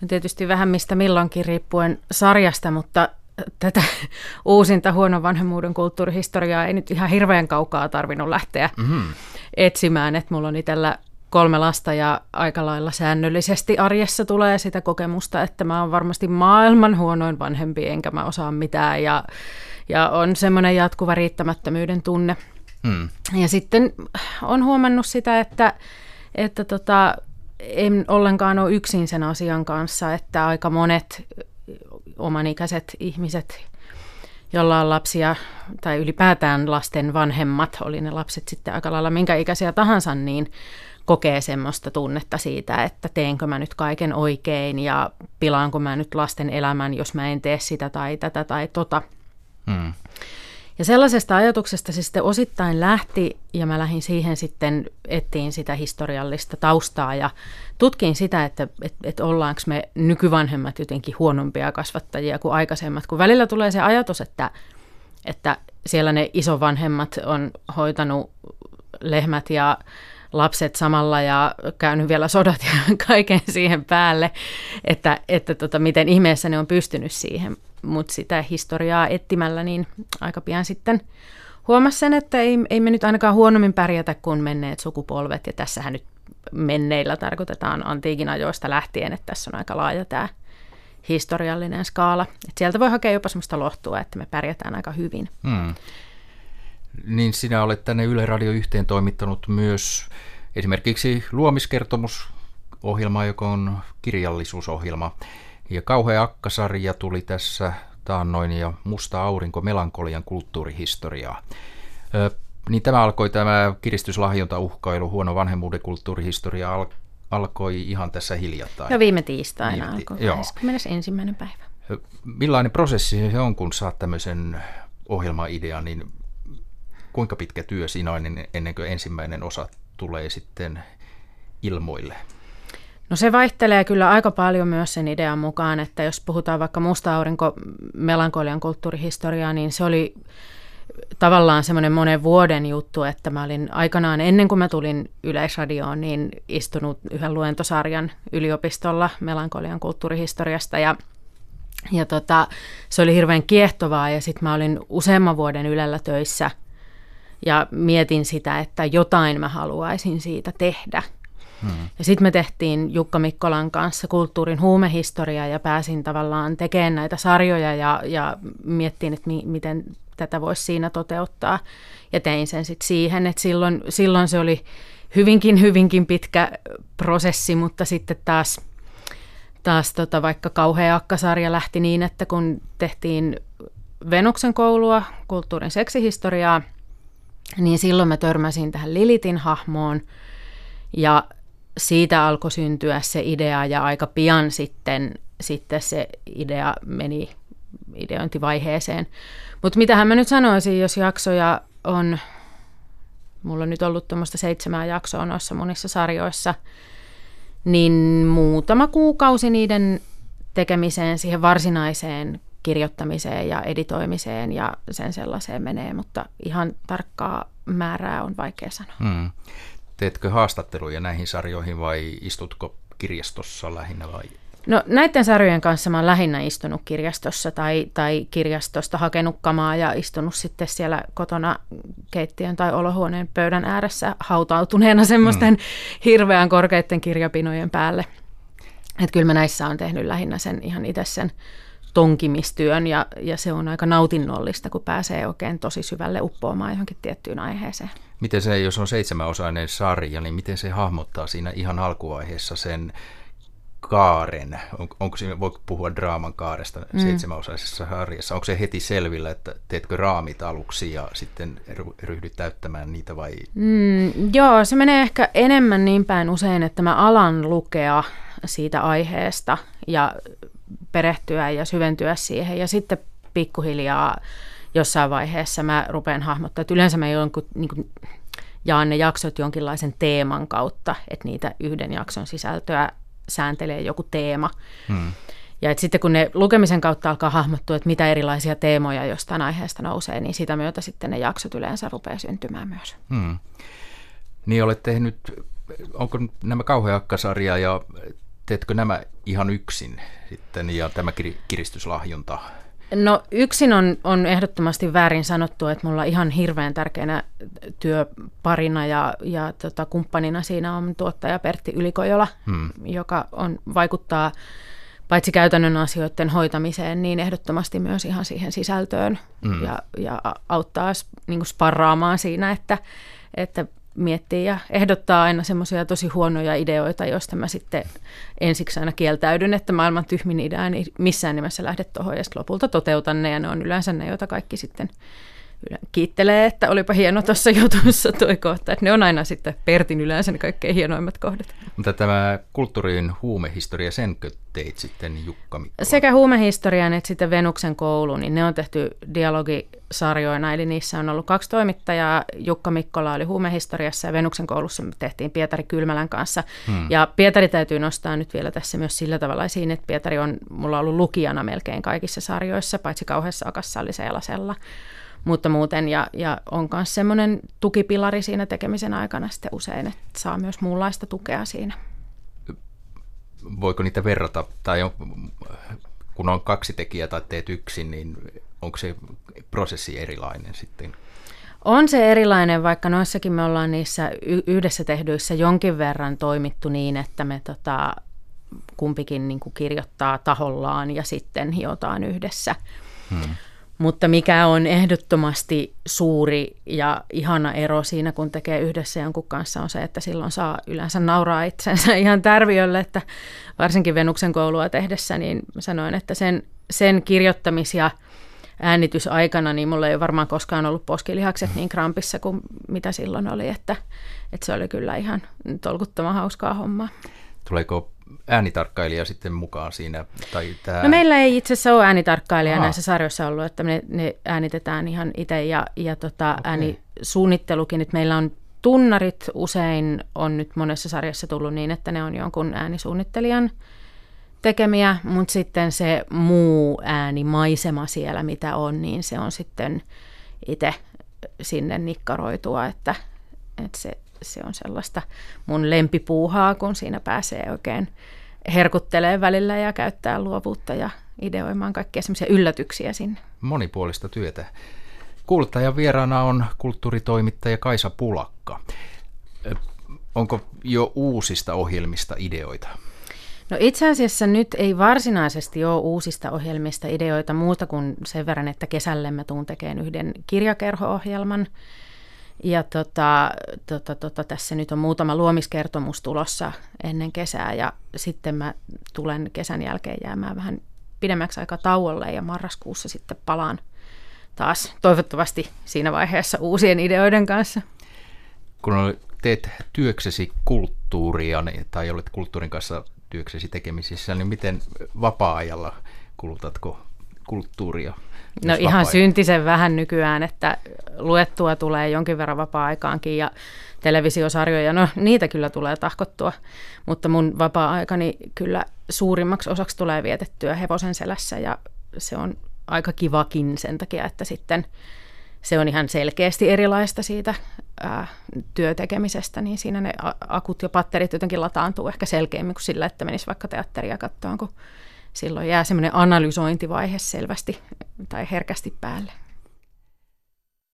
[0.00, 3.08] No tietysti vähän mistä milloinkin riippuen sarjasta, mutta
[3.58, 3.82] tätä
[4.44, 9.02] uusinta huonon vanhemmuuden kulttuurihistoriaa ei nyt ihan hirveän kaukaa tarvinnut lähteä mm-hmm.
[9.56, 10.16] etsimään.
[10.16, 10.98] Että mulla on itsellä
[11.30, 16.98] kolme lasta ja aika lailla säännöllisesti arjessa tulee sitä kokemusta, että mä oon varmasti maailman
[16.98, 19.24] huonoin vanhempi, enkä mä osaa mitään ja,
[19.88, 22.36] ja on semmoinen jatkuva riittämättömyyden tunne.
[22.86, 23.08] Hmm.
[23.40, 23.92] Ja sitten
[24.42, 25.74] on huomannut sitä, että,
[26.34, 27.16] että tota,
[27.60, 31.26] en ollenkaan ole yksin sen asian kanssa, että aika monet
[32.18, 33.64] omanikäiset ihmiset,
[34.52, 35.36] jolla on lapsia,
[35.80, 40.52] tai ylipäätään lasten vanhemmat, oli ne lapset sitten aika lailla minkä ikäisiä tahansa, niin
[41.04, 46.50] kokee semmoista tunnetta siitä, että teenkö mä nyt kaiken oikein ja pilaanko mä nyt lasten
[46.50, 49.02] elämän, jos mä en tee sitä tai tätä tai tota.
[50.78, 56.56] Ja sellaisesta ajatuksesta se sitten osittain lähti ja mä lähdin siihen sitten ettiin sitä historiallista
[56.56, 57.30] taustaa ja
[57.78, 63.46] tutkin sitä, että, että, että ollaanko me nykyvanhemmat jotenkin huonompia kasvattajia kuin aikaisemmat, kun välillä
[63.46, 64.50] tulee se ajatus, että,
[65.24, 68.30] että siellä ne isovanhemmat on hoitanut
[69.00, 69.78] lehmät ja
[70.32, 74.30] lapset samalla ja käynyt vielä sodat ja kaiken siihen päälle,
[74.84, 77.56] että, että tota, miten ihmeessä ne on pystynyt siihen.
[77.82, 79.86] Mutta sitä historiaa etsimällä niin
[80.20, 81.00] aika pian sitten
[81.68, 85.46] huomasi sen, että ei, ei me nyt ainakaan huonommin pärjätä kuin menneet sukupolvet.
[85.46, 86.04] Ja tässähän nyt
[86.52, 90.28] menneillä tarkoitetaan antiikin ajoista lähtien, että tässä on aika laaja tämä
[91.08, 92.26] historiallinen skaala.
[92.48, 95.28] Et sieltä voi hakea jopa sellaista lohtua, että me pärjätään aika hyvin.
[95.42, 95.74] Hmm.
[97.04, 100.06] Niin sinä olet tänne Yle Radio yhteen toimittanut myös
[100.56, 105.16] esimerkiksi luomiskertomusohjelma, joka on kirjallisuusohjelma.
[105.70, 107.72] Ja kauhea akkasarja tuli tässä
[108.04, 111.42] taannoin ja Musta aurinko melankolian kulttuurihistoriaa.
[112.14, 112.30] Ö,
[112.68, 116.86] niin tämä alkoi tämä kiristyslahjonta uhkailu, huono vanhemmuuden kulttuurihistoria al-
[117.30, 118.92] alkoi ihan tässä hiljattain.
[118.92, 120.26] No viime tiistaina viime ti- alkoi,
[120.62, 121.34] 21.
[121.38, 122.00] päivä.
[122.24, 124.62] Millainen prosessi se on, kun saat tämmöisen
[125.08, 126.12] ohjelmaidean, niin
[127.16, 128.22] kuinka pitkä työ siinä on
[128.54, 130.78] ennen kuin ensimmäinen osa tulee sitten
[131.62, 132.14] ilmoille?
[133.10, 137.16] No se vaihtelee kyllä aika paljon myös sen idean mukaan, että jos puhutaan vaikka musta
[137.16, 137.52] aurinko
[137.94, 140.14] melankolian kulttuurihistoriaa, niin se oli
[141.18, 146.30] tavallaan semmoinen monen vuoden juttu, että mä olin aikanaan ennen kuin mä tulin Yleisradioon, niin
[146.48, 150.96] istunut yhden luentosarjan yliopistolla melankolian kulttuurihistoriasta ja
[151.92, 152.48] ja tota,
[152.88, 156.50] se oli hirveän kiehtovaa ja sitten mä olin useamman vuoden Ylellä töissä–
[157.46, 161.02] ja mietin sitä, että jotain mä haluaisin siitä tehdä.
[161.62, 161.88] Hmm.
[161.98, 167.74] Ja sitten me tehtiin Jukka Mikkolan kanssa kulttuurin huumehistoria ja pääsin tavallaan tekemään näitä sarjoja
[167.74, 169.84] ja, ja miettiin, että mi, miten
[170.16, 171.58] tätä voisi siinä toteuttaa.
[172.12, 174.64] Ja tein sen sitten siihen, että silloin, silloin se oli
[175.16, 176.52] hyvinkin, hyvinkin pitkä
[176.96, 178.60] prosessi, mutta sitten taas,
[179.62, 183.40] taas tota, vaikka kauhea akkasarja lähti niin, että kun tehtiin
[184.10, 186.62] Venuksen koulua, kulttuurin seksihistoriaa–
[187.56, 190.00] niin silloin mä törmäsin tähän Lilitin hahmoon
[190.96, 191.24] ja
[191.78, 197.30] siitä alkoi syntyä se idea ja aika pian sitten, sitten se idea meni
[197.94, 199.06] ideointivaiheeseen.
[199.62, 202.18] Mutta mitähän mä nyt sanoisin, jos jaksoja on,
[203.42, 206.54] mulla on nyt ollut tuommoista seitsemää jaksoa noissa monissa sarjoissa,
[207.64, 207.92] niin
[208.26, 210.00] muutama kuukausi niiden
[210.54, 218.34] tekemiseen, siihen varsinaiseen kirjoittamiseen ja editoimiseen ja sen sellaiseen menee, mutta ihan tarkkaa määrää on
[218.36, 218.94] vaikea sanoa.
[218.98, 219.30] Hmm.
[219.96, 224.24] Teetkö haastatteluja näihin sarjoihin vai istutko kirjastossa lähinnä vai?
[224.66, 229.92] No näiden sarjojen kanssa mä oon lähinnä istunut kirjastossa tai, tai kirjastosta hakenut kamaa ja
[229.92, 231.56] istunut sitten siellä kotona
[232.10, 236.00] keittiön tai olohuoneen pöydän ääressä hautautuneena semmoisten hmm.
[236.04, 238.04] hirveän korkeiden kirjapinojen päälle.
[238.98, 241.32] Että kyllä mä näissä on tehnyt lähinnä sen ihan itse sen
[241.96, 247.38] tonkimistyön ja, ja se on aika nautinnollista, kun pääsee oikein tosi syvälle uppoamaan johonkin tiettyyn
[247.38, 247.90] aiheeseen.
[248.20, 252.92] Miten se, jos on seitsemänosainen sarja, niin miten se hahmottaa siinä ihan alkuvaiheessa sen
[253.80, 254.60] kaaren?
[254.78, 257.00] On, onko siinä, voi puhua draaman kaaresta mm.
[257.00, 258.34] seitsemänosaisessa sarjassa?
[258.34, 261.60] Onko se heti selvillä, että teetkö raamit aluksi ja sitten
[262.02, 263.32] ryhdyt täyttämään niitä vai?
[263.54, 268.02] Mm, joo, se menee ehkä enemmän niin päin usein, että mä alan lukea
[268.44, 270.14] siitä aiheesta ja
[270.96, 272.58] perehtyä ja syventyä siihen.
[272.58, 272.98] Ja sitten
[273.34, 274.16] pikkuhiljaa
[274.74, 277.90] jossain vaiheessa mä rupean hahmottaa, että yleensä mä jonkun, niin kuin,
[278.64, 282.88] jaan ne jaksot jonkinlaisen teeman kautta, että niitä yhden jakson sisältöä
[283.28, 284.50] sääntelee joku teema.
[284.88, 285.12] Hmm.
[285.62, 289.82] Ja että sitten kun ne lukemisen kautta alkaa hahmottua, että mitä erilaisia teemoja jostain aiheesta
[289.82, 292.96] nousee, niin sitä myötä sitten ne jaksot yleensä rupeaa syntymään myös.
[293.10, 293.38] Hmm.
[294.46, 295.16] Niin olet tehnyt,
[295.94, 297.80] onko nämä kauheakkasarja ja
[298.46, 301.12] teetkö nämä ihan yksin sitten ja tämä
[301.48, 302.38] kiristyslahjunta?
[302.94, 307.24] No yksin on, on ehdottomasti väärin sanottu, että mulla ihan hirveän tärkeänä
[307.80, 312.70] työparina ja, ja tota, kumppanina siinä on tuottaja Pertti Ylikojola, hmm.
[312.84, 314.32] joka on, vaikuttaa
[315.08, 319.64] paitsi käytännön asioiden hoitamiseen, niin ehdottomasti myös ihan siihen sisältöön hmm.
[319.64, 320.92] ja, ja auttaa
[321.26, 322.78] niin kuin sparraamaan siinä, että,
[323.34, 323.66] että
[323.96, 327.84] miettii ja ehdottaa aina semmoisia tosi huonoja ideoita, joista mä sitten
[328.40, 333.22] ensiksi aina kieltäydyn, että maailman tyhmin idea niin missään nimessä lähde tuohon ja lopulta toteutan
[333.22, 334.88] ne ja ne on yleensä ne, joita kaikki sitten
[335.92, 338.72] kiittelee, että olipa hieno tuossa jutussa tuo kohta.
[338.72, 341.54] Että ne on aina sitten Pertin yleensä ne kaikkein hienoimmat kohdat.
[341.76, 345.84] Mutta tämä kulttuurin huumehistoria, senkö teit sitten Jukka Mikkola?
[345.84, 351.26] Sekä huumehistorian että sitten Venuksen koulu, niin ne on tehty dialogisarjoina, eli niissä on ollut
[351.26, 352.24] kaksi toimittajaa.
[352.36, 356.44] Jukka Mikkola oli huumehistoriassa ja Venuksen koulussa me tehtiin Pietari Kylmälän kanssa.
[356.66, 356.90] Hmm.
[356.90, 360.78] Ja Pietari täytyy nostaa nyt vielä tässä myös sillä tavalla esiin, että Pietari on mulla
[360.78, 364.54] ollut lukijana melkein kaikissa sarjoissa, paitsi kauheassa akassa oli Seelasella
[365.24, 370.38] mutta muuten, ja, ja on myös semmoinen tukipilari siinä tekemisen aikana sitten usein, että saa
[370.38, 371.74] myös muunlaista tukea siinä.
[373.60, 374.90] Voiko niitä verrata, tai on,
[376.14, 378.16] kun on kaksi tekijää tai teet yksin, niin
[378.62, 378.94] onko se
[379.50, 380.96] prosessi erilainen sitten?
[381.64, 384.10] On se erilainen, vaikka noissakin me ollaan niissä
[384.46, 387.94] yhdessä tehdyissä jonkin verran toimittu niin, että me tota,
[388.76, 392.54] kumpikin niin kuin kirjoittaa tahollaan ja sitten hiotaan yhdessä.
[393.10, 393.34] Hmm.
[393.78, 399.70] Mutta mikä on ehdottomasti suuri ja ihana ero siinä, kun tekee yhdessä jonkun kanssa, on
[399.70, 403.02] se, että silloin saa yleensä nauraa itsensä ihan tärviölle, että
[403.58, 407.90] varsinkin Venuksen koulua tehdessä, niin sanoin, että sen, sen kirjoittamis- ja
[408.60, 413.48] äänitysaikana, niin mulla ei ole varmaan koskaan ollut poskilihakset niin krampissa kuin mitä silloin oli,
[413.48, 413.76] että,
[414.32, 415.22] että se oli kyllä ihan
[415.60, 416.88] tolkuttoman hauskaa hommaa.
[417.48, 417.90] Tuleeko
[418.28, 420.04] äänitarkkailija sitten mukaan siinä?
[420.32, 420.82] Tai tämä...
[420.82, 422.64] No meillä ei itse asiassa ole äänitarkkailija Aha.
[422.64, 426.50] näissä sarjoissa ollut, että ne, ne äänitetään ihan itse ja, ja tota, okay.
[426.50, 428.32] äänisuunnittelukin, että meillä on
[428.62, 433.50] tunnarit usein on nyt monessa sarjassa tullut niin, että ne on jonkun äänisuunnittelijan
[434.42, 439.82] tekemiä, mutta sitten se muu äänimaisema siellä, mitä on, niin se on sitten
[440.48, 440.74] itse
[441.42, 442.94] sinne nikkaroitua, että,
[443.64, 445.02] että se se on sellaista
[445.46, 447.88] mun lempipuuhaa, kun siinä pääsee oikein
[448.54, 450.90] herkuttelee välillä ja käyttää luovuutta ja
[451.22, 453.20] ideoimaan kaikkia semmoisia yllätyksiä sinne.
[453.40, 454.44] Monipuolista työtä.
[455.26, 458.60] Kuuluttajan vieraana on kulttuuritoimittaja Kaisa Pulakka.
[460.14, 462.68] Onko jo uusista ohjelmista ideoita?
[463.50, 468.66] No itse asiassa nyt ei varsinaisesti ole uusista ohjelmista ideoita muuta kuin sen verran, että
[468.66, 471.46] kesälle mä tuun tekemään yhden kirjakerho-ohjelman–
[472.44, 473.30] ja tota,
[473.66, 476.52] tota, tota, tässä nyt on muutama luomiskertomus tulossa
[476.82, 478.54] ennen kesää ja sitten mä
[478.94, 480.60] tulen kesän jälkeen jäämään vähän
[481.00, 483.58] pidemmäksi aikaa tauolle ja marraskuussa sitten palaan
[484.36, 487.60] taas toivottavasti siinä vaiheessa uusien ideoiden kanssa.
[488.62, 494.60] Kun teet työksesi kulttuuria niin- tai olet kulttuurin kanssa työksesi tekemisissä, niin miten
[495.00, 495.74] vapaa-ajalla
[496.16, 496.85] kulutatko
[497.26, 497.94] kulttuuria?
[498.44, 500.56] No ihan syntisen vähän nykyään, että
[500.98, 503.30] luettua tulee jonkin verran vapaa-aikaankin ja
[503.80, 506.32] televisiosarjoja, no niitä kyllä tulee tahkottua,
[506.86, 511.58] mutta mun vapaa-aikani kyllä suurimmaksi osaksi tulee vietettyä hevosen selässä ja
[511.98, 512.34] se on
[512.66, 514.66] aika kivakin sen takia, että sitten
[515.42, 517.34] se on ihan selkeästi erilaista siitä
[517.80, 518.06] ää,
[518.54, 519.92] työtekemisestä, niin siinä ne
[520.28, 524.48] akut ja patterit jotenkin lataantuu ehkä selkeämmin kuin sillä, että menisi vaikka teatteria katsomaan, kun
[525.16, 527.58] silloin jää semmoinen analysointivaihe selvästi
[528.08, 529.12] tai herkästi päälle.